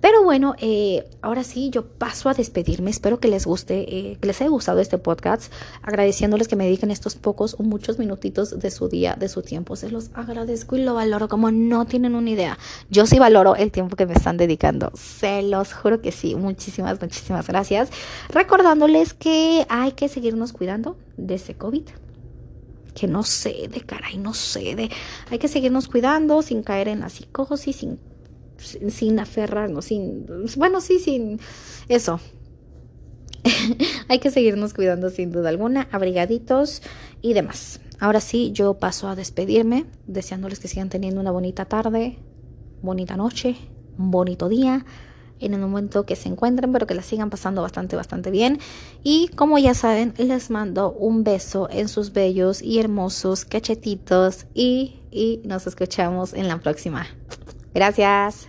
Pero 0.00 0.24
bueno, 0.24 0.54
eh, 0.58 1.06
ahora 1.20 1.44
sí, 1.44 1.68
yo 1.70 1.84
paso 1.84 2.30
a 2.30 2.34
despedirme. 2.34 2.90
Espero 2.90 3.20
que 3.20 3.28
les 3.28 3.44
guste, 3.44 3.80
eh, 3.80 4.16
que 4.18 4.26
les 4.26 4.40
haya 4.40 4.48
gustado 4.48 4.80
este 4.80 4.96
podcast, 4.96 5.52
agradeciéndoles 5.82 6.48
que 6.48 6.56
me 6.56 6.64
dediquen 6.64 6.90
estos 6.90 7.16
pocos 7.16 7.54
o 7.58 7.62
muchos 7.62 7.98
minutitos 7.98 8.58
de 8.58 8.70
su 8.70 8.88
día, 8.88 9.14
de 9.18 9.28
su 9.28 9.42
tiempo. 9.42 9.76
Se 9.76 9.90
los 9.90 10.10
agradezco 10.14 10.76
y 10.76 10.82
lo 10.82 10.94
valoro 10.94 11.28
como 11.28 11.50
no 11.50 11.84
tienen 11.84 12.14
una 12.14 12.30
idea. 12.30 12.58
Yo 12.88 13.06
sí 13.06 13.18
valoro 13.18 13.56
el 13.56 13.70
tiempo 13.70 13.96
que 13.96 14.06
me 14.06 14.14
están 14.14 14.38
dedicando. 14.38 14.90
Se 14.94 15.42
los 15.42 15.74
juro 15.74 16.00
que 16.00 16.12
sí. 16.12 16.34
Muchísimas, 16.34 16.98
muchísimas 16.98 17.46
gracias. 17.46 17.90
Recordándoles 18.30 19.12
que 19.12 19.66
hay 19.72 19.92
que 19.92 20.08
seguirnos 20.08 20.52
cuidando 20.52 20.98
de 21.16 21.34
ese 21.34 21.54
COVID 21.54 21.84
que 22.92 23.06
no 23.06 23.22
cede, 23.22 23.82
caray, 23.86 24.18
no 24.18 24.34
cede. 24.34 24.90
Hay 25.30 25.38
que 25.38 25.46
seguirnos 25.46 25.86
cuidando 25.86 26.42
sin 26.42 26.64
caer 26.64 26.88
en 26.88 27.00
la 27.00 27.08
psicosis, 27.08 27.76
sin 27.76 28.00
sin 28.58 29.18
aferrarnos, 29.18 29.86
sin, 29.86 30.26
bueno, 30.56 30.80
sí, 30.80 30.98
sin 30.98 31.40
eso. 31.88 32.20
Hay 34.08 34.18
que 34.18 34.30
seguirnos 34.30 34.74
cuidando 34.74 35.08
sin 35.08 35.30
duda 35.30 35.48
alguna, 35.48 35.88
abrigaditos 35.92 36.82
y 37.22 37.32
demás. 37.32 37.80
Ahora 38.00 38.20
sí, 38.20 38.50
yo 38.52 38.74
paso 38.74 39.08
a 39.08 39.16
despedirme, 39.16 39.86
deseándoles 40.06 40.58
que 40.58 40.68
sigan 40.68 40.90
teniendo 40.90 41.20
una 41.20 41.30
bonita 41.30 41.64
tarde, 41.64 42.18
bonita 42.82 43.16
noche, 43.16 43.56
un 43.96 44.10
bonito 44.10 44.48
día 44.50 44.84
en 45.40 45.54
el 45.54 45.60
momento 45.60 46.04
que 46.04 46.16
se 46.16 46.28
encuentren, 46.28 46.72
pero 46.72 46.86
que 46.86 46.94
la 46.94 47.02
sigan 47.02 47.30
pasando 47.30 47.62
bastante, 47.62 47.96
bastante 47.96 48.30
bien. 48.30 48.58
Y 49.02 49.28
como 49.28 49.58
ya 49.58 49.74
saben, 49.74 50.14
les 50.16 50.50
mando 50.50 50.92
un 50.92 51.24
beso 51.24 51.68
en 51.70 51.88
sus 51.88 52.12
bellos 52.12 52.62
y 52.62 52.78
hermosos 52.78 53.44
cachetitos 53.44 54.46
y, 54.54 55.00
y 55.10 55.40
nos 55.44 55.66
escuchamos 55.66 56.34
en 56.34 56.48
la 56.48 56.58
próxima. 56.58 57.06
Gracias. 57.74 58.48